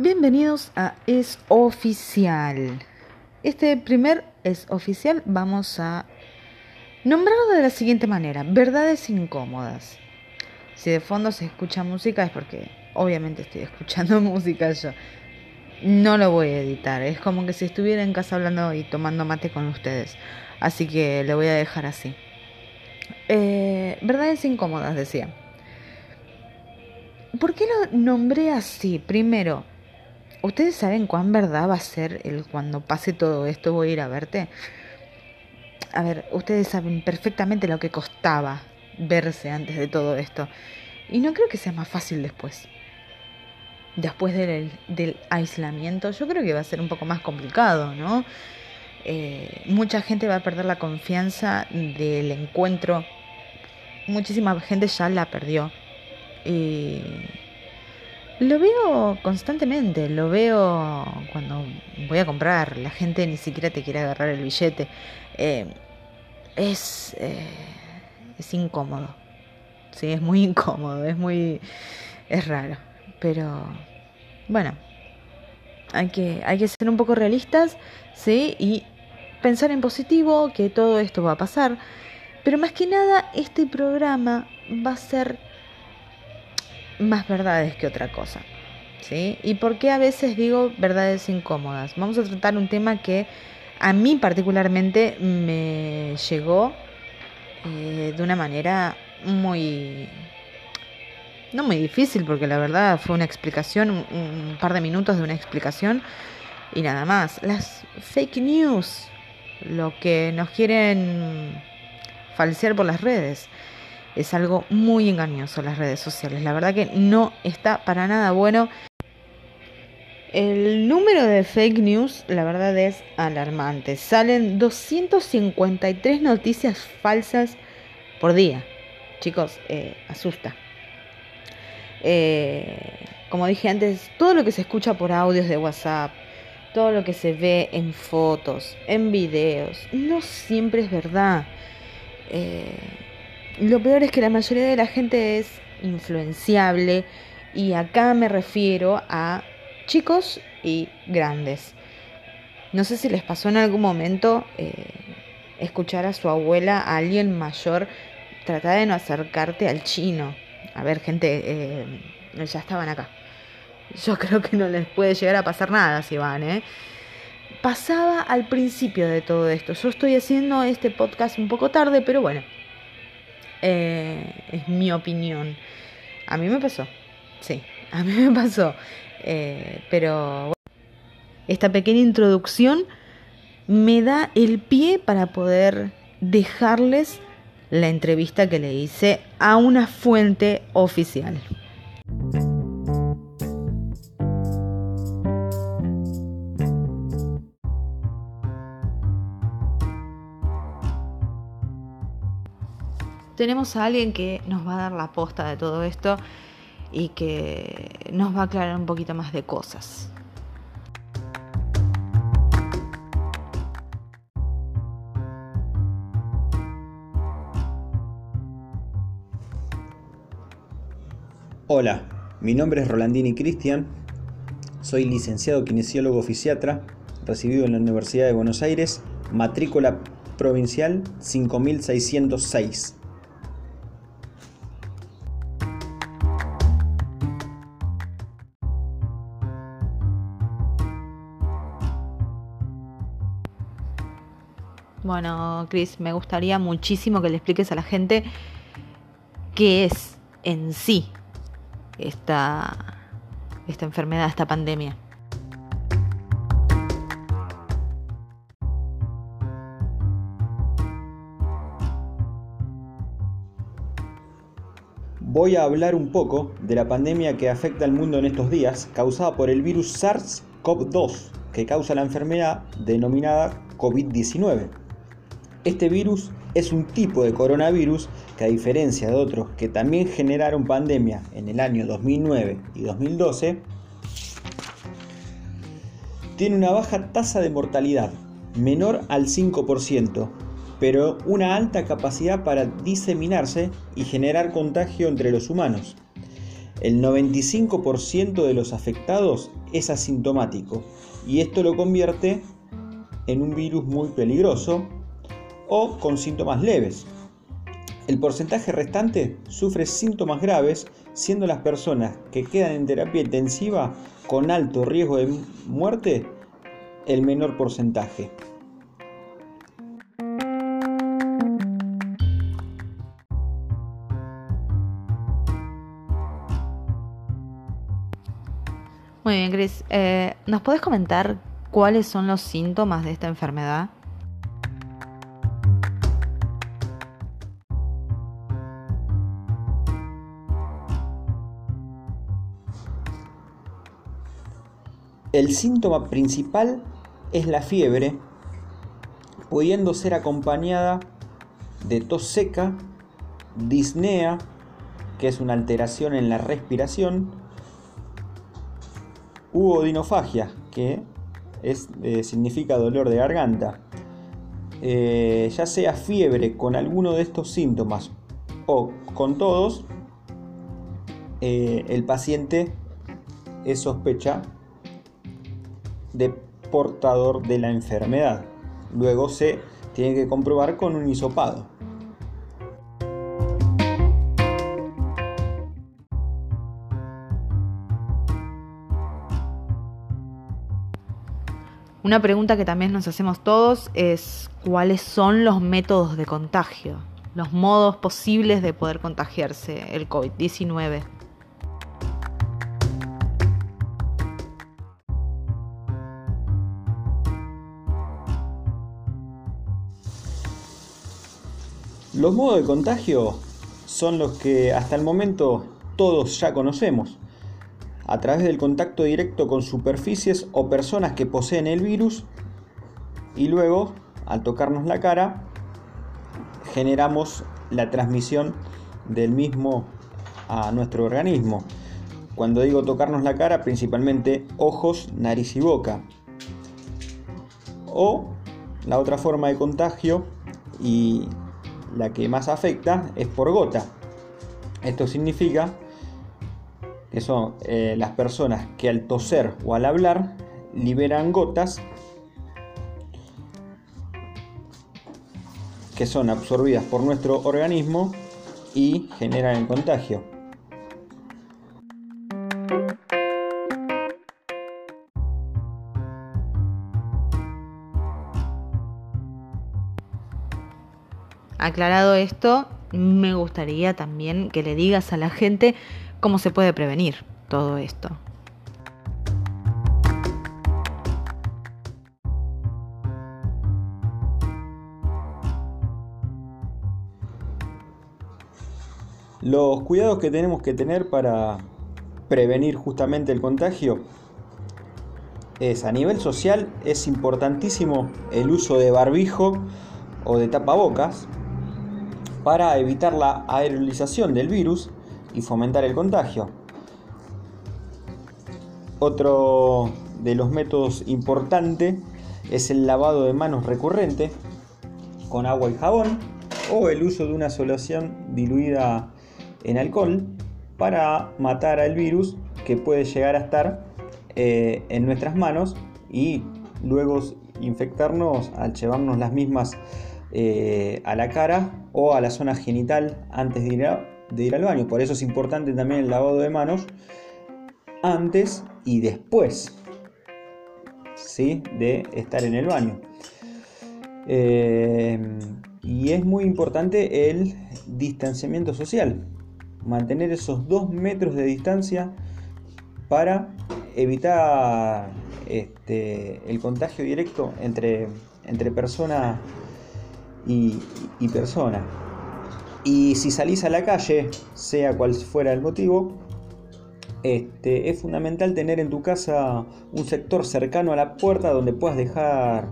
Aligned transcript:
Bienvenidos 0.00 0.70
a 0.76 0.94
Es 1.08 1.40
Oficial. 1.48 2.78
Este 3.42 3.76
primer 3.76 4.22
Es 4.44 4.68
Oficial 4.70 5.24
vamos 5.24 5.80
a 5.80 6.06
nombrarlo 7.02 7.48
de 7.56 7.62
la 7.62 7.70
siguiente 7.70 8.06
manera, 8.06 8.44
verdades 8.44 9.10
incómodas. 9.10 9.98
Si 10.76 10.90
de 10.90 11.00
fondo 11.00 11.32
se 11.32 11.46
escucha 11.46 11.82
música 11.82 12.22
es 12.22 12.30
porque 12.30 12.70
obviamente 12.94 13.42
estoy 13.42 13.62
escuchando 13.62 14.20
música 14.20 14.70
yo. 14.70 14.92
No 15.82 16.16
lo 16.16 16.30
voy 16.30 16.50
a 16.50 16.60
editar, 16.60 17.02
es 17.02 17.18
como 17.18 17.44
que 17.44 17.52
si 17.52 17.64
estuviera 17.64 18.04
en 18.04 18.12
casa 18.12 18.36
hablando 18.36 18.72
y 18.74 18.84
tomando 18.84 19.24
mate 19.24 19.50
con 19.50 19.66
ustedes. 19.66 20.16
Así 20.60 20.86
que 20.86 21.24
lo 21.24 21.34
voy 21.34 21.48
a 21.48 21.54
dejar 21.54 21.86
así. 21.86 22.14
Eh, 23.26 23.98
verdades 24.02 24.44
incómodas, 24.44 24.94
decía. 24.94 25.34
¿Por 27.40 27.52
qué 27.54 27.64
lo 27.66 27.98
nombré 27.98 28.52
así? 28.52 29.00
Primero, 29.00 29.64
¿Ustedes 30.42 30.76
saben 30.76 31.06
cuán 31.06 31.32
verdad 31.32 31.68
va 31.68 31.74
a 31.74 31.80
ser 31.80 32.20
el 32.24 32.44
cuando 32.44 32.80
pase 32.80 33.12
todo 33.12 33.46
esto 33.46 33.72
voy 33.72 33.90
a 33.90 33.92
ir 33.92 34.00
a 34.00 34.08
verte? 34.08 34.48
A 35.92 36.02
ver, 36.02 36.26
ustedes 36.30 36.68
saben 36.68 37.02
perfectamente 37.02 37.66
lo 37.66 37.78
que 37.78 37.90
costaba 37.90 38.62
verse 38.98 39.50
antes 39.50 39.76
de 39.76 39.88
todo 39.88 40.16
esto. 40.16 40.48
Y 41.10 41.18
no 41.18 41.32
creo 41.32 41.48
que 41.48 41.56
sea 41.56 41.72
más 41.72 41.88
fácil 41.88 42.22
después. 42.22 42.68
Después 43.96 44.34
del, 44.34 45.16
aislamiento, 45.30 46.12
yo 46.12 46.28
creo 46.28 46.42
que 46.44 46.52
va 46.52 46.60
a 46.60 46.64
ser 46.64 46.80
un 46.80 46.88
poco 46.88 47.04
más 47.04 47.20
complicado, 47.20 47.94
¿no? 47.94 48.24
Eh, 49.04 49.62
mucha 49.66 50.02
gente 50.02 50.28
va 50.28 50.36
a 50.36 50.42
perder 50.42 50.66
la 50.66 50.78
confianza 50.78 51.66
del 51.70 52.30
encuentro. 52.30 53.04
Muchísima 54.06 54.58
gente 54.60 54.86
ya 54.86 55.08
la 55.08 55.30
perdió. 55.30 55.72
Lo 58.40 58.58
veo 58.58 59.18
constantemente, 59.22 60.08
lo 60.08 60.28
veo 60.28 61.04
cuando 61.32 61.64
voy 62.08 62.18
a 62.18 62.26
comprar, 62.26 62.76
la 62.76 62.90
gente 62.90 63.26
ni 63.26 63.36
siquiera 63.36 63.70
te 63.70 63.82
quiere 63.82 64.00
agarrar 64.00 64.28
el 64.28 64.42
billete. 64.42 64.88
Eh, 65.36 65.66
es, 66.56 67.14
eh, 67.18 67.46
es 68.38 68.54
incómodo, 68.54 69.08
sí, 69.92 70.12
es 70.12 70.20
muy 70.20 70.42
incómodo, 70.44 71.04
es 71.04 71.16
muy, 71.16 71.60
es 72.28 72.46
raro, 72.46 72.76
pero 73.20 73.64
bueno, 74.48 74.74
hay 75.92 76.08
que, 76.08 76.42
hay 76.44 76.58
que 76.58 76.68
ser 76.68 76.88
un 76.88 76.96
poco 76.96 77.14
realistas, 77.14 77.76
sí, 78.14 78.56
y 78.58 78.84
pensar 79.42 79.70
en 79.70 79.80
positivo, 79.80 80.52
que 80.52 80.70
todo 80.70 81.00
esto 81.00 81.22
va 81.22 81.32
a 81.32 81.38
pasar, 81.38 81.78
pero 82.44 82.58
más 82.58 82.72
que 82.72 82.86
nada 82.86 83.30
este 83.34 83.66
programa 83.66 84.46
va 84.86 84.92
a 84.92 84.96
ser 84.96 85.38
más 86.98 87.26
verdades 87.28 87.74
que 87.76 87.86
otra 87.86 88.08
cosa. 88.08 88.40
¿sí? 89.00 89.38
¿Y 89.42 89.54
por 89.54 89.78
qué 89.78 89.90
a 89.90 89.98
veces 89.98 90.36
digo 90.36 90.72
verdades 90.78 91.28
incómodas? 91.28 91.94
Vamos 91.96 92.18
a 92.18 92.24
tratar 92.24 92.56
un 92.56 92.68
tema 92.68 93.00
que 93.02 93.26
a 93.80 93.92
mí 93.92 94.16
particularmente 94.16 95.16
me 95.20 96.16
llegó 96.28 96.72
eh, 97.64 98.14
de 98.16 98.22
una 98.22 98.36
manera 98.36 98.96
muy... 99.24 100.08
No 101.50 101.62
muy 101.62 101.76
difícil, 101.76 102.24
porque 102.26 102.46
la 102.46 102.58
verdad 102.58 103.00
fue 103.00 103.14
una 103.14 103.24
explicación, 103.24 103.90
un, 103.90 104.04
un 104.10 104.58
par 104.60 104.74
de 104.74 104.82
minutos 104.82 105.16
de 105.16 105.22
una 105.22 105.32
explicación 105.32 106.02
y 106.74 106.82
nada 106.82 107.06
más. 107.06 107.40
Las 107.42 107.84
fake 107.98 108.36
news, 108.36 109.08
lo 109.62 109.94
que 109.98 110.30
nos 110.34 110.50
quieren 110.50 111.62
falsear 112.36 112.76
por 112.76 112.84
las 112.84 113.00
redes 113.00 113.48
es 114.18 114.34
algo 114.34 114.64
muy 114.68 115.08
engañoso 115.08 115.62
las 115.62 115.78
redes 115.78 116.00
sociales. 116.00 116.42
La 116.42 116.52
verdad 116.52 116.74
que 116.74 116.86
no 116.86 117.32
está 117.44 117.84
para 117.84 118.08
nada 118.08 118.32
bueno. 118.32 118.68
El 120.32 120.88
número 120.88 121.24
de 121.24 121.44
fake 121.44 121.78
news, 121.78 122.24
la 122.26 122.42
verdad, 122.42 122.76
es 122.76 123.04
alarmante. 123.16 123.96
Salen 123.96 124.58
253 124.58 126.20
noticias 126.20 126.78
falsas 127.00 127.56
por 128.20 128.34
día. 128.34 128.64
Chicos, 129.20 129.60
eh, 129.68 129.96
asusta. 130.08 130.54
Eh, 132.02 132.76
como 133.30 133.46
dije 133.46 133.68
antes, 133.68 134.10
todo 134.18 134.34
lo 134.34 134.44
que 134.44 134.50
se 134.50 134.62
escucha 134.62 134.94
por 134.94 135.12
audios 135.12 135.48
de 135.48 135.56
WhatsApp, 135.56 136.10
todo 136.74 136.90
lo 136.90 137.04
que 137.04 137.12
se 137.12 137.32
ve 137.34 137.68
en 137.72 137.92
fotos, 137.92 138.76
en 138.88 139.12
videos, 139.12 139.86
no 139.92 140.20
siempre 140.22 140.82
es 140.82 140.90
verdad. 140.90 141.46
Eh, 142.30 143.06
lo 143.60 143.82
peor 143.82 144.02
es 144.02 144.10
que 144.10 144.20
la 144.20 144.30
mayoría 144.30 144.66
de 144.66 144.76
la 144.76 144.86
gente 144.86 145.38
es 145.38 145.60
influenciable 145.82 147.04
y 147.54 147.72
acá 147.72 148.14
me 148.14 148.28
refiero 148.28 149.02
a 149.08 149.42
chicos 149.86 150.40
y 150.62 150.88
grandes. 151.06 151.74
No 152.72 152.84
sé 152.84 152.96
si 152.96 153.08
les 153.08 153.22
pasó 153.22 153.48
en 153.48 153.56
algún 153.56 153.80
momento 153.80 154.44
eh, 154.58 154.72
escuchar 155.58 156.06
a 156.06 156.12
su 156.12 156.28
abuela, 156.28 156.78
a 156.78 156.96
alguien 156.96 157.36
mayor, 157.36 157.88
tratar 158.44 158.78
de 158.78 158.86
no 158.86 158.94
acercarte 158.94 159.68
al 159.68 159.82
chino. 159.82 160.34
A 160.74 160.82
ver, 160.82 161.00
gente, 161.00 161.42
eh, 161.44 161.84
ya 162.34 162.60
estaban 162.60 162.88
acá. 162.88 163.08
Yo 164.04 164.18
creo 164.18 164.42
que 164.42 164.56
no 164.56 164.68
les 164.68 164.86
puede 164.86 165.14
llegar 165.14 165.36
a 165.36 165.42
pasar 165.42 165.70
nada 165.70 166.02
si 166.02 166.18
van, 166.18 166.42
¿eh? 166.42 166.62
Pasaba 167.62 168.20
al 168.20 168.46
principio 168.48 169.08
de 169.08 169.22
todo 169.22 169.48
esto. 169.48 169.72
Yo 169.72 169.88
estoy 169.88 170.14
haciendo 170.14 170.62
este 170.62 170.90
podcast 170.90 171.38
un 171.38 171.48
poco 171.48 171.70
tarde, 171.70 172.02
pero 172.02 172.20
bueno, 172.20 172.44
eh, 173.62 174.34
es 174.52 174.68
mi 174.68 174.92
opinión. 174.92 175.56
A 176.26 176.36
mí 176.36 176.48
me 176.48 176.60
pasó, 176.60 176.86
sí, 177.40 177.62
a 177.92 178.04
mí 178.04 178.12
me 178.12 178.34
pasó. 178.34 178.74
Eh, 179.24 179.82
pero 179.90 180.52
esta 181.48 181.72
pequeña 181.72 182.00
introducción 182.00 182.84
me 183.66 184.02
da 184.02 184.30
el 184.34 184.58
pie 184.60 184.98
para 184.98 185.26
poder 185.26 185.90
dejarles 186.20 187.20
la 187.70 187.88
entrevista 187.88 188.48
que 188.48 188.58
le 188.58 188.72
hice 188.72 189.20
a 189.38 189.56
una 189.56 189.86
fuente 189.86 190.62
oficial. 190.72 191.38
Tenemos 203.38 203.76
a 203.76 203.84
alguien 203.84 204.12
que 204.12 204.42
nos 204.48 204.66
va 204.66 204.74
a 204.74 204.76
dar 204.78 204.92
la 204.92 205.12
posta 205.12 205.48
de 205.48 205.56
todo 205.56 205.84
esto 205.84 206.16
y 206.90 207.10
que 207.10 207.88
nos 208.12 208.36
va 208.36 208.40
a 208.40 208.44
aclarar 208.46 208.74
un 208.74 208.84
poquito 208.84 209.14
más 209.14 209.32
de 209.32 209.44
cosas. 209.44 210.10
Hola, 221.68 222.08
mi 222.40 222.54
nombre 222.54 222.82
es 222.82 222.88
Rolandini 222.88 223.36
Cristian, 223.36 223.86
soy 224.80 225.04
licenciado 225.04 225.64
kinesiólogo 225.64 226.24
fisiatra, 226.24 226.82
recibido 227.24 227.66
en 227.66 227.72
la 227.72 227.78
Universidad 227.78 228.26
de 228.26 228.32
Buenos 228.32 228.62
Aires, 228.62 229.00
matrícula 229.30 230.00
provincial 230.36 231.04
5606. 231.20 232.97
Bueno, 245.08 245.66
Chris, 245.70 246.00
me 246.00 246.12
gustaría 246.12 246.58
muchísimo 246.58 247.22
que 247.22 247.30
le 247.30 247.36
expliques 247.36 247.72
a 247.72 247.74
la 247.74 247.82
gente 247.82 248.24
qué 249.54 249.86
es 249.86 250.18
en 250.42 250.74
sí 250.74 251.06
esta, 251.96 252.76
esta 253.66 253.86
enfermedad, 253.86 254.28
esta 254.28 254.46
pandemia. 254.46 254.98
Voy 265.20 265.56
a 265.56 265.62
hablar 265.62 265.94
un 265.94 266.12
poco 266.12 266.52
de 266.60 266.74
la 266.74 266.86
pandemia 266.86 267.38
que 267.38 267.48
afecta 267.48 267.86
al 267.86 267.92
mundo 267.92 268.18
en 268.18 268.26
estos 268.26 268.50
días, 268.50 268.90
causada 268.92 269.34
por 269.36 269.48
el 269.48 269.62
virus 269.62 270.04
SARS-CoV-2, 270.04 271.30
que 271.54 271.64
causa 271.64 271.94
la 271.94 272.02
enfermedad 272.02 272.64
denominada 272.84 273.58
COVID-19. 273.78 274.87
Este 275.68 275.90
virus 275.90 276.30
es 276.54 276.72
un 276.72 276.86
tipo 276.86 277.24
de 277.24 277.34
coronavirus 277.34 278.08
que 278.38 278.44
a 278.44 278.48
diferencia 278.48 279.08
de 279.08 279.14
otros 279.14 279.48
que 279.58 279.68
también 279.68 280.08
generaron 280.08 280.64
pandemia 280.64 281.22
en 281.34 281.46
el 281.46 281.60
año 281.60 281.86
2009 281.86 282.58
y 282.74 282.84
2012, 282.84 283.58
tiene 286.36 286.56
una 286.56 286.70
baja 286.70 287.12
tasa 287.12 287.40
de 287.40 287.50
mortalidad, 287.50 288.10
menor 288.56 289.02
al 289.10 289.26
5%, 289.26 290.30
pero 290.80 291.18
una 291.26 291.54
alta 291.54 291.84
capacidad 291.84 292.44
para 292.44 292.64
diseminarse 292.64 293.68
y 293.94 294.04
generar 294.04 294.52
contagio 294.52 295.08
entre 295.08 295.30
los 295.32 295.50
humanos. 295.50 295.96
el 296.80 297.02
95% 297.02 298.46
de 298.46 298.54
los 298.54 298.72
afectados 298.72 299.50
es 299.74 299.90
asintomático 299.90 300.82
y 301.26 301.40
esto 301.40 301.62
lo 301.62 301.76
convierte 301.76 302.40
en 303.26 303.42
un 303.42 303.54
virus 303.54 303.84
muy 303.84 304.08
peligroso 304.08 304.86
o 305.68 305.98
con 305.98 306.18
síntomas 306.18 306.62
leves. 306.62 307.06
El 308.06 308.18
porcentaje 308.18 308.72
restante 308.72 309.36
sufre 309.48 309.84
síntomas 309.84 310.40
graves, 310.40 310.86
siendo 311.12 311.46
las 311.46 311.58
personas 311.58 312.16
que 312.32 312.42
quedan 312.42 312.72
en 312.72 312.86
terapia 312.86 313.20
intensiva 313.20 313.92
con 314.26 314.50
alto 314.50 314.84
riesgo 314.84 315.18
de 315.18 315.26
muerte 315.66 316.26
el 317.06 317.22
menor 317.22 317.56
porcentaje. 317.56 318.30
Muy 329.24 329.36
bien, 329.36 329.52
Chris. 329.52 329.84
Eh, 329.90 330.34
¿Nos 330.46 330.62
puedes 330.62 330.80
comentar 330.80 331.36
cuáles 331.70 332.06
son 332.06 332.26
los 332.26 332.40
síntomas 332.40 333.04
de 333.04 333.10
esta 333.10 333.28
enfermedad? 333.28 333.90
El 345.38 345.54
síntoma 345.54 346.08
principal 346.10 346.82
es 347.30 347.46
la 347.46 347.62
fiebre, 347.62 348.18
pudiendo 349.48 349.94
ser 349.94 350.12
acompañada 350.12 350.98
de 351.86 352.00
tos 352.00 352.24
seca, 352.24 352.76
disnea, 353.54 354.38
que 355.20 355.28
es 355.28 355.38
una 355.38 355.52
alteración 355.52 356.16
en 356.16 356.28
la 356.28 356.38
respiración, 356.38 357.30
u 359.52 359.70
odinofagia, 359.70 360.50
que 360.72 361.04
es, 361.62 361.88
eh, 362.02 362.24
significa 362.24 362.76
dolor 362.76 363.08
de 363.08 363.18
garganta. 363.18 363.78
Eh, 364.82 365.48
ya 365.56 365.66
sea 365.66 365.92
fiebre 365.92 366.56
con 366.56 366.74
alguno 366.74 367.12
de 367.12 367.22
estos 367.22 367.52
síntomas 367.52 368.10
o 368.66 368.90
con 369.14 369.38
todos, 369.38 369.84
eh, 371.40 371.84
el 371.86 372.02
paciente 372.02 372.72
es 373.64 373.78
sospecha 373.78 374.42
de 376.12 376.30
portador 376.70 377.42
de 377.46 377.58
la 377.58 377.70
enfermedad. 377.70 378.44
Luego 378.94 379.28
se 379.28 379.58
tiene 379.94 380.14
que 380.14 380.28
comprobar 380.28 380.76
con 380.76 380.94
un 380.96 381.08
hisopado. 381.08 381.66
Una 392.08 392.22
pregunta 392.22 392.56
que 392.56 392.64
también 392.64 392.90
nos 392.92 393.06
hacemos 393.06 393.44
todos 393.44 393.90
es 393.92 394.48
cuáles 394.64 395.02
son 395.02 395.44
los 395.44 395.60
métodos 395.60 396.16
de 396.16 396.24
contagio, 396.24 396.96
los 397.34 397.52
modos 397.52 397.96
posibles 397.96 398.62
de 398.62 398.72
poder 398.72 399.00
contagiarse 399.00 399.94
el 399.94 400.08
COVID-19. 400.08 401.02
Los 412.18 412.34
modos 412.34 412.56
de 412.56 412.64
contagio 412.64 413.36
son 413.86 414.18
los 414.18 414.38
que 414.38 414.72
hasta 414.72 414.96
el 414.96 415.02
momento 415.02 415.66
todos 415.94 416.40
ya 416.40 416.52
conocemos. 416.52 417.16
A 418.08 418.18
través 418.18 418.42
del 418.42 418.58
contacto 418.58 419.04
directo 419.04 419.46
con 419.46 419.62
superficies 419.62 420.48
o 420.50 420.68
personas 420.68 421.12
que 421.12 421.26
poseen 421.26 421.68
el 421.68 421.78
virus 421.78 422.24
y 423.36 423.46
luego, 423.46 423.92
al 424.26 424.42
tocarnos 424.42 424.84
la 424.84 424.98
cara, 424.98 425.44
generamos 426.74 427.44
la 427.70 427.88
transmisión 427.92 428.52
del 429.08 429.30
mismo 429.30 429.84
a 430.48 430.72
nuestro 430.72 431.04
organismo. 431.04 431.62
Cuando 432.34 432.62
digo 432.62 432.82
tocarnos 432.82 433.22
la 433.22 433.36
cara, 433.36 433.62
principalmente 433.62 434.44
ojos, 434.56 435.08
nariz 435.16 435.54
y 435.54 435.60
boca. 435.60 436.02
O 437.86 438.30
la 438.88 438.98
otra 438.98 439.18
forma 439.18 439.46
de 439.46 439.54
contagio 439.54 440.24
y 440.80 441.28
la 441.96 442.12
que 442.12 442.28
más 442.28 442.48
afecta 442.48 443.10
es 443.16 443.26
por 443.26 443.50
gota. 443.50 443.84
Esto 444.82 445.06
significa 445.06 445.72
que 447.10 447.20
son 447.20 447.54
eh, 447.62 447.94
las 447.96 448.10
personas 448.12 448.66
que 448.76 448.88
al 448.88 449.06
toser 449.06 449.54
o 449.64 449.74
al 449.74 449.84
hablar 449.84 450.36
liberan 450.74 451.32
gotas 451.32 451.80
que 455.96 456.06
son 456.06 456.30
absorbidas 456.30 456.84
por 456.84 457.02
nuestro 457.02 457.40
organismo 457.40 458.12
y 458.74 459.08
generan 459.18 459.56
el 459.56 459.66
contagio. 459.66 460.37
Aclarado 471.68 472.14
esto, 472.14 472.66
me 472.92 473.34
gustaría 473.34 473.94
también 473.94 474.48
que 474.48 474.62
le 474.62 474.74
digas 474.74 475.12
a 475.12 475.18
la 475.18 475.28
gente 475.28 475.74
cómo 476.18 476.38
se 476.38 476.50
puede 476.50 476.72
prevenir 476.72 477.26
todo 477.46 477.76
esto. 477.76 478.08
Los 489.42 489.82
cuidados 489.82 490.20
que 490.20 490.30
tenemos 490.30 490.62
que 490.62 490.72
tener 490.72 491.10
para 491.10 491.58
prevenir 492.30 492.76
justamente 492.76 493.30
el 493.30 493.42
contagio 493.42 493.98
es 495.60 495.84
a 495.84 495.92
nivel 495.92 496.18
social 496.18 496.72
es 496.86 497.06
importantísimo 497.06 498.10
el 498.32 498.48
uso 498.48 498.78
de 498.78 498.90
barbijo 498.90 499.58
o 500.24 500.38
de 500.38 500.48
tapabocas 500.48 501.28
para 502.44 502.76
evitar 502.78 503.12
la 503.12 503.44
aerolización 503.48 504.34
del 504.34 504.48
virus 504.48 504.90
y 505.34 505.42
fomentar 505.42 505.84
el 505.84 505.94
contagio. 505.94 506.50
Otro 508.98 509.90
de 510.22 510.34
los 510.34 510.50
métodos 510.50 511.04
importantes 511.06 511.96
es 512.50 512.70
el 512.70 512.86
lavado 512.86 513.24
de 513.24 513.32
manos 513.32 513.66
recurrente 513.66 514.32
con 515.28 515.46
agua 515.46 515.70
y 515.70 515.74
jabón 515.74 516.18
o 516.72 516.88
el 516.88 517.02
uso 517.02 517.26
de 517.26 517.34
una 517.34 517.50
solución 517.50 518.34
diluida 518.34 519.10
en 519.64 519.78
alcohol 519.78 520.26
para 520.76 521.32
matar 521.38 521.80
al 521.80 521.94
virus 521.94 522.36
que 522.64 522.76
puede 522.76 523.04
llegar 523.04 523.36
a 523.36 523.40
estar 523.40 523.84
eh, 524.36 524.82
en 524.88 525.06
nuestras 525.06 525.36
manos 525.36 525.76
y 526.10 526.42
luego 526.82 527.20
infectarnos 527.60 528.50
al 528.56 528.74
llevarnos 528.74 529.18
las 529.18 529.32
mismas 529.32 529.76
eh, 530.32 531.00
a 531.04 531.16
la 531.16 531.30
cara 531.30 531.70
o 531.92 532.14
a 532.14 532.20
la 532.20 532.30
zona 532.30 532.54
genital 532.54 533.26
antes 533.30 533.64
de 533.64 534.44
ir, 534.44 534.54
al 534.54 534.62
baño. 534.62 534.86
Por 534.86 535.00
eso 535.00 535.14
es 535.14 535.22
importante 535.22 535.72
también 535.72 536.00
el 536.00 536.10
lavado 536.10 536.38
de 536.38 536.50
manos 536.50 536.86
antes 538.02 538.64
y 538.84 539.00
después 539.00 539.74
¿sí? 541.14 541.62
de 541.78 542.06
estar 542.12 542.44
en 542.44 542.54
el 542.54 542.66
baño. 542.66 543.00
Eh, 544.26 545.18
y 545.82 546.12
es 546.12 546.24
muy 546.24 546.44
importante 546.44 547.30
el 547.30 547.54
distanciamiento 547.86 548.74
social. 548.74 549.26
Mantener 549.84 550.30
esos 550.32 550.68
dos 550.68 550.90
metros 550.90 551.34
de 551.34 551.44
distancia 551.44 552.12
para 553.08 553.48
evitar 553.96 555.10
este, 555.46 556.42
el 556.46 556.60
contagio 556.60 557.04
directo 557.04 557.54
entre, 557.62 558.08
entre 558.44 558.70
persona 558.70 559.40
y, 560.48 561.28
persona. 561.28 561.84
Y 562.84 563.14
si 563.16 563.30
salís 563.30 563.64
a 563.64 563.68
la 563.68 563.84
calle, 563.84 564.30
sea 564.54 564.96
cual 564.96 565.14
fuera 565.14 565.52
el 565.52 565.60
motivo, 565.60 566.12
este, 567.22 567.90
es 567.90 568.00
fundamental 568.00 568.54
tener 568.54 568.80
en 568.80 568.90
tu 568.90 569.02
casa 569.02 569.66
un 569.92 570.04
sector 570.04 570.46
cercano 570.46 570.92
a 570.92 570.96
la 570.96 571.16
puerta 571.16 571.50
donde 571.50 571.72
puedas 571.72 571.96
dejar 571.96 572.68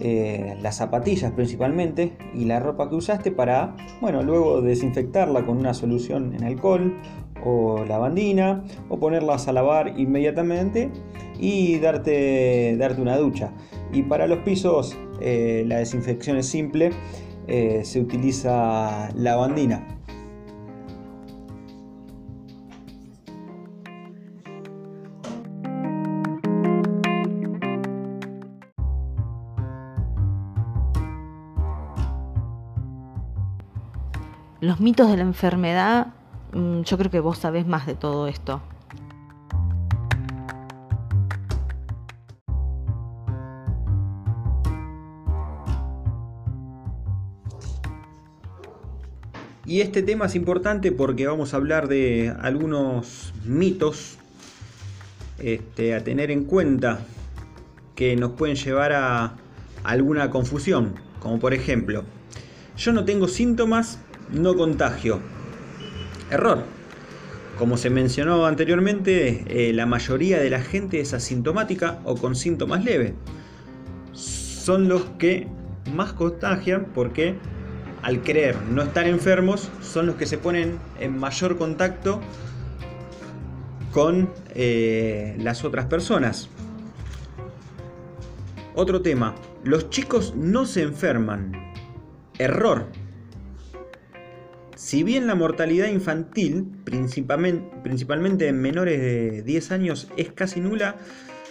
eh, 0.00 0.56
las 0.62 0.76
zapatillas 0.76 1.32
principalmente 1.32 2.16
y 2.34 2.44
la 2.44 2.58
ropa 2.58 2.88
que 2.88 2.96
usaste 2.96 3.30
para, 3.30 3.76
bueno, 4.00 4.22
luego 4.22 4.60
desinfectarla 4.60 5.46
con 5.46 5.58
una 5.58 5.74
solución 5.74 6.34
en 6.34 6.44
alcohol 6.44 6.96
o 7.44 7.84
lavandina 7.84 8.64
o 8.88 8.98
ponerlas 8.98 9.46
a 9.46 9.52
lavar 9.52 9.98
inmediatamente 9.98 10.90
y 11.38 11.78
darte, 11.78 12.76
darte 12.78 13.00
una 13.00 13.16
ducha. 13.16 13.52
Y 13.92 14.02
para 14.02 14.26
los 14.26 14.38
pisos 14.38 14.96
eh, 15.20 15.64
la 15.66 15.78
desinfección 15.78 16.36
es 16.36 16.46
simple, 16.48 16.90
eh, 17.46 17.82
se 17.84 18.00
utiliza 18.00 19.10
lavandina. 19.14 19.86
Los 34.60 34.80
mitos 34.80 35.10
de 35.10 35.16
la 35.16 35.22
enfermedad, 35.22 36.08
mm, 36.52 36.80
yo 36.80 36.98
creo 36.98 37.10
que 37.10 37.20
vos 37.20 37.38
sabés 37.38 37.66
más 37.66 37.86
de 37.86 37.94
todo 37.94 38.26
esto. 38.26 38.60
Y 49.66 49.80
este 49.80 50.02
tema 50.04 50.26
es 50.26 50.36
importante 50.36 50.92
porque 50.92 51.26
vamos 51.26 51.52
a 51.52 51.56
hablar 51.56 51.88
de 51.88 52.32
algunos 52.40 53.32
mitos 53.44 54.16
este, 55.40 55.94
a 55.94 56.04
tener 56.04 56.30
en 56.30 56.44
cuenta 56.44 57.00
que 57.96 58.14
nos 58.14 58.32
pueden 58.32 58.54
llevar 58.54 58.92
a 58.92 59.34
alguna 59.82 60.30
confusión. 60.30 60.94
Como 61.18 61.40
por 61.40 61.52
ejemplo, 61.52 62.04
yo 62.76 62.92
no 62.92 63.04
tengo 63.04 63.26
síntomas, 63.26 63.98
no 64.30 64.54
contagio. 64.54 65.18
Error. 66.30 66.62
Como 67.58 67.76
se 67.76 67.90
mencionó 67.90 68.46
anteriormente, 68.46 69.44
eh, 69.48 69.72
la 69.72 69.86
mayoría 69.86 70.38
de 70.38 70.50
la 70.50 70.60
gente 70.60 71.00
es 71.00 71.12
asintomática 71.12 71.98
o 72.04 72.14
con 72.16 72.36
síntomas 72.36 72.84
leves. 72.84 73.14
Son 74.12 74.88
los 74.88 75.02
que 75.18 75.48
más 75.92 76.12
contagian 76.12 76.86
porque 76.94 77.34
al 78.06 78.22
creer 78.22 78.56
no 78.70 78.82
estar 78.82 79.08
enfermos, 79.08 79.68
son 79.82 80.06
los 80.06 80.14
que 80.14 80.26
se 80.26 80.38
ponen 80.38 80.78
en 81.00 81.18
mayor 81.18 81.58
contacto 81.58 82.20
con 83.90 84.30
eh, 84.54 85.34
las 85.40 85.64
otras 85.64 85.86
personas. 85.86 86.48
Otro 88.76 89.02
tema, 89.02 89.34
los 89.64 89.90
chicos 89.90 90.36
no 90.36 90.66
se 90.66 90.82
enferman. 90.82 91.50
Error. 92.38 92.86
Si 94.76 95.02
bien 95.02 95.26
la 95.26 95.34
mortalidad 95.34 95.88
infantil, 95.88 96.64
principalmente, 96.84 98.46
en 98.46 98.60
menores 98.60 99.00
de 99.00 99.42
10 99.42 99.72
años, 99.72 100.06
es 100.16 100.30
casi 100.30 100.60
nula, 100.60 100.94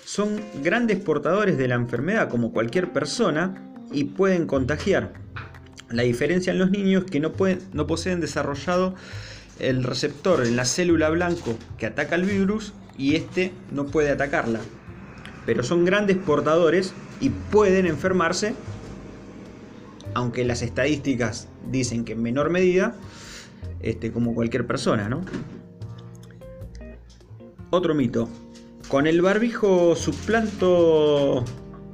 son 0.05 0.39
grandes 0.63 1.00
portadores 1.00 1.57
de 1.57 1.67
la 1.67 1.75
enfermedad 1.75 2.29
como 2.29 2.53
cualquier 2.53 2.93
persona 2.93 3.74
y 3.91 4.05
pueden 4.05 4.47
contagiar. 4.47 5.25
La 5.95 6.03
diferencia 6.03 6.51
en 6.51 6.59
los 6.59 6.71
niños 6.71 7.05
es 7.05 7.11
que 7.11 7.21
no, 7.21 7.31
pueden, 7.31 7.59
no 7.71 7.87
poseen 7.87 8.19
desarrollado 8.19 8.95
el 9.59 9.85
receptor 9.85 10.45
en 10.45 10.57
la 10.57 10.65
célula 10.65 11.09
blanco 11.09 11.57
que 11.77 11.85
ataca 11.85 12.15
el 12.15 12.25
virus 12.25 12.73
y 12.97 13.15
este 13.15 13.53
no 13.71 13.85
puede 13.85 14.09
atacarla. 14.09 14.59
Pero 15.45 15.63
son 15.63 15.85
grandes 15.85 16.17
portadores 16.17 16.93
y 17.21 17.29
pueden 17.29 17.85
enfermarse, 17.85 18.55
aunque 20.13 20.43
las 20.43 20.61
estadísticas 20.61 21.47
dicen 21.71 22.03
que 22.03 22.11
en 22.13 22.23
menor 22.23 22.49
medida, 22.49 22.95
este, 23.79 24.11
como 24.11 24.35
cualquier 24.35 24.67
persona, 24.67 25.07
¿no? 25.07 25.21
Otro 27.69 27.95
mito. 27.95 28.27
Con 28.89 29.07
el 29.07 29.21
barbijo 29.21 29.95
suplanto 29.95 31.45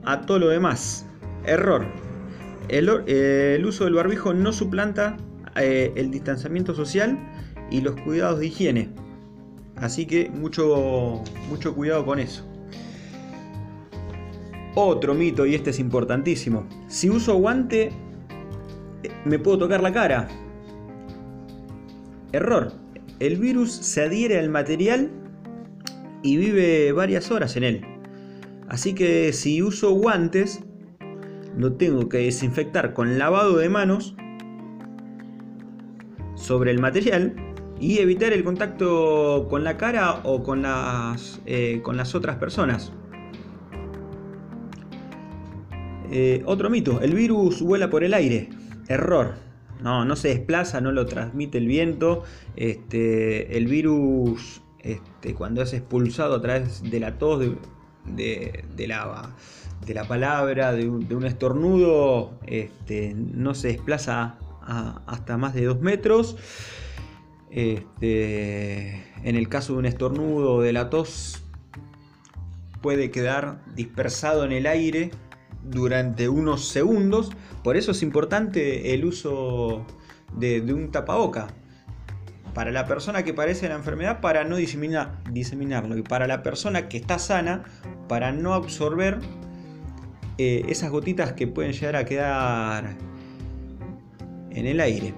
a 0.03 0.22
todo 0.22 0.39
lo 0.39 0.50
demás. 0.50 1.05
Error. 1.46 2.11
El, 2.72 3.66
uso 3.66 3.84
del 3.84 3.94
barbijo 3.96 4.34
no 4.34 4.54
suplanta 4.54 5.18
eh, 5.58 5.92
el 5.98 6.10
distanciamiento 6.10 6.74
social 6.74 7.20
y 7.70 7.82
los 7.82 8.00
cuidados 8.00 8.40
de 8.40 8.48
higiene. 8.48 8.90
Así 9.75 10.06
que 10.06 10.30
mucho, 10.30 11.22
mucho 11.50 11.75
cuidado 11.75 12.06
con 12.06 12.20
eso. 12.20 12.48
Otro 14.75 15.13
mito, 15.13 15.46
y 15.46 15.54
este 15.54 15.72
es 15.72 15.80
importantísimo. 15.80 16.66
Si 16.88 17.10
uso 17.10 17.36
guante, 17.36 17.92
me 19.25 19.38
puedo 19.38 19.58
tocar 19.58 19.84
la 19.84 19.92
cara. 19.92 20.30
Error. 22.32 22.72
El 23.20 23.36
virus 23.36 23.72
se 23.74 24.04
adhiere 24.04 24.40
al 24.40 24.50
material 24.50 25.12
y 26.24 26.38
vive 26.38 26.94
varias 26.94 27.32
horas 27.32 27.58
en 27.58 27.66
él. 27.66 27.82
Así 28.70 28.96
que 28.96 29.34
si 29.34 29.62
uso 29.62 29.92
guantes, 29.92 30.63
lo 31.58 31.74
tengo 31.74 32.10
que 32.10 32.20
desinfectar 32.20 32.93
con 32.93 33.17
lavado 33.17 33.58
de 33.58 33.70
manos 33.70 34.15
sobre 36.36 36.72
el 36.72 36.79
material 36.79 37.36
y 37.79 38.00
evitar 38.00 38.31
el 38.31 38.43
contacto 38.43 39.48
con 39.50 39.63
la 39.63 39.77
cara 39.77 40.22
o 40.24 40.43
con 40.43 40.62
las, 40.62 41.41
eh, 41.46 41.81
con 41.84 41.98
las 41.98 42.13
otras 42.15 42.38
personas. 42.38 42.93
Eh, 46.12 46.43
otro 46.46 46.70
mito, 46.70 47.01
el 47.01 47.15
virus 47.15 47.62
vuela 47.62 47.89
por 47.89 48.03
el 48.03 48.13
aire. 48.13 48.50
Error. 48.88 49.36
No, 49.81 50.05
no 50.05 50.15
se 50.15 50.27
desplaza, 50.27 50.79
no 50.79 50.91
lo 50.91 51.05
transmite 51.05 51.58
el 51.58 51.67
viento. 51.67 52.24
Este, 52.55 53.58
el 53.58 53.67
virus, 53.67 54.62
este, 54.79 55.34
cuando 55.34 55.62
es 55.63 55.74
expulsado 55.74 56.36
a 56.36 56.41
través 56.41 56.84
de 56.84 57.00
la 57.00 57.17
tos, 57.17 57.39
de, 57.39 57.55
de, 58.05 58.63
de 58.75 58.88
la 58.88 59.34
de 59.86 59.94
la 59.94 60.06
palabra, 60.06 60.74
de 60.74 60.88
un, 60.88 61.26
estornudo, 61.26 62.40
este, 62.46 63.14
no 63.16 63.54
se 63.56 63.70
desplaza 63.70 64.38
hasta 65.08 65.38
más 65.38 65.54
de 65.54 65.66
2 65.66 65.82
metros. 65.82 66.38
Este, 67.50 69.04
en 69.24 69.36
el 69.36 69.50
caso 69.50 69.74
de 69.74 69.80
un 69.80 69.86
estornudo 69.86 70.62
de 70.62 70.72
la 70.72 70.90
tos, 70.90 71.44
puede 72.82 73.12
quedar 73.12 73.62
dispersado 73.76 74.46
en 74.46 74.52
el 74.52 74.66
aire 74.66 75.12
durante 75.64 76.30
unos 76.30 76.68
segundos. 76.68 77.32
Por 77.64 77.78
eso 77.78 77.92
es 77.92 78.02
importante 78.02 78.94
el 78.94 79.06
uso 79.06 79.86
de, 80.36 80.62
un 80.74 80.92
tapaboca. 80.92 81.48
Para 82.54 82.72
la 82.72 82.86
persona 82.86 83.24
que 83.24 83.34
padece 83.34 83.70
la 83.70 83.76
enfermedad, 83.76 84.20
para 84.20 84.44
no 84.44 84.58
diseminarlo. 84.58 85.98
Y 85.98 86.02
para 86.02 86.28
la 86.28 86.44
persona 86.44 86.90
que 86.90 86.98
está 86.98 87.18
sana, 87.18 87.64
para 88.10 88.34
no 88.34 88.54
absorber 88.54 89.20
eh, 90.43 90.65
esas 90.69 90.89
gotitas 90.89 91.33
que 91.33 91.45
pueden 91.45 91.71
llegar 91.71 91.95
a 91.95 92.03
quedar 92.03 92.95
en 94.50 94.65
el 94.65 94.79
aire. 94.79 95.13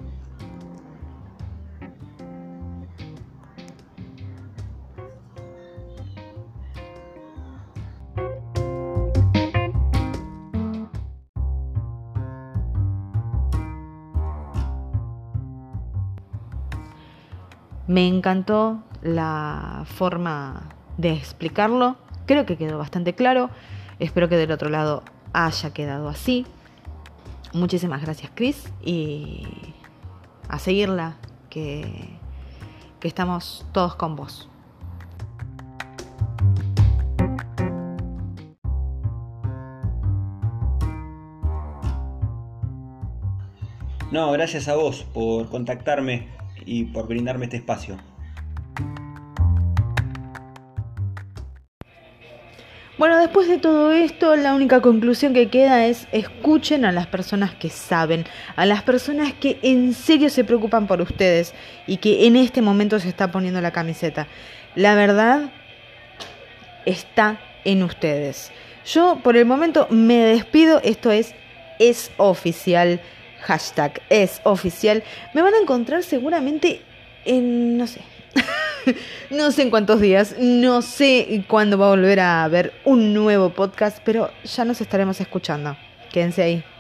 Me 17.87 18.07
encantó 18.09 18.83
la 19.01 19.85
forma 19.85 20.63
de 20.97 21.13
explicarlo. 21.13 21.95
Creo 22.25 22.45
que 22.45 22.57
quedó 22.57 22.77
bastante 22.77 23.13
claro. 23.13 23.49
Espero 23.99 24.27
que 24.27 24.35
del 24.35 24.51
otro 24.51 24.69
lado 24.69 25.03
haya 25.33 25.73
quedado 25.73 26.07
así. 26.09 26.45
Muchísimas 27.53 28.01
gracias 28.01 28.31
Chris 28.33 28.71
y 28.83 29.45
a 30.47 30.59
seguirla, 30.59 31.17
que, 31.49 32.17
que 32.99 33.07
estamos 33.07 33.65
todos 33.71 33.95
con 33.95 34.15
vos. 34.15 34.49
No, 44.11 44.31
gracias 44.31 44.67
a 44.67 44.75
vos 44.75 45.05
por 45.11 45.49
contactarme 45.49 46.27
y 46.67 46.85
por 46.85 47.07
brindarme 47.07 47.45
este 47.45 47.57
espacio. 47.57 47.97
Bueno, 53.03 53.17
después 53.17 53.50
de 53.50 53.57
todo 53.57 53.91
esto, 53.91 54.33
la 54.38 54.55
única 54.55 54.79
conclusión 54.79 55.33
que 55.33 55.50
queda 55.50 55.88
es 55.88 56.07
escuchen 56.13 56.86
a 56.86 56.93
las 56.93 57.05
personas 57.05 57.53
que 57.53 57.69
saben, 57.69 58.24
a 58.55 58.65
las 58.65 58.81
personas 58.83 59.33
que 59.33 59.60
en 59.62 59.93
serio 59.93 60.29
se 60.29 60.45
preocupan 60.45 60.88
por 60.88 61.01
ustedes 61.01 61.53
y 61.86 61.98
que 61.98 62.27
en 62.27 62.38
este 62.38 62.62
momento 62.62 63.01
se 63.01 63.10
está 63.10 63.29
poniendo 63.29 63.60
la 63.60 63.72
camiseta. 63.72 64.27
La 64.75 64.95
verdad 64.95 65.51
está 66.86 67.41
en 67.65 67.83
ustedes. 67.83 68.53
Yo 68.86 69.19
por 69.22 69.36
el 69.36 69.43
momento 69.43 69.86
me 69.89 70.19
despido, 70.19 70.79
esto 70.81 71.12
es 71.12 71.36
es 71.79 72.10
oficial, 72.15 73.01
hashtag 73.41 74.01
es 74.07 74.39
oficial. 74.45 75.03
Me 75.33 75.41
van 75.41 75.55
a 75.55 75.60
encontrar 75.62 76.03
seguramente 76.03 76.81
en, 77.25 77.77
no 77.77 77.86
sé, 77.86 78.00
no 79.29 79.51
sé 79.51 79.63
en 79.63 79.69
cuántos 79.69 80.01
días, 80.01 80.35
no 80.39 80.81
sé 80.81 81.43
cuándo 81.47 81.77
va 81.77 81.87
a 81.87 81.89
volver 81.89 82.19
a 82.19 82.43
haber 82.43 82.73
un 82.85 83.13
nuevo 83.13 83.49
podcast, 83.49 83.99
pero 84.03 84.29
ya 84.43 84.65
nos 84.65 84.81
estaremos 84.81 85.19
escuchando. 85.21 85.77
Quédense 86.11 86.43
ahí. 86.43 86.72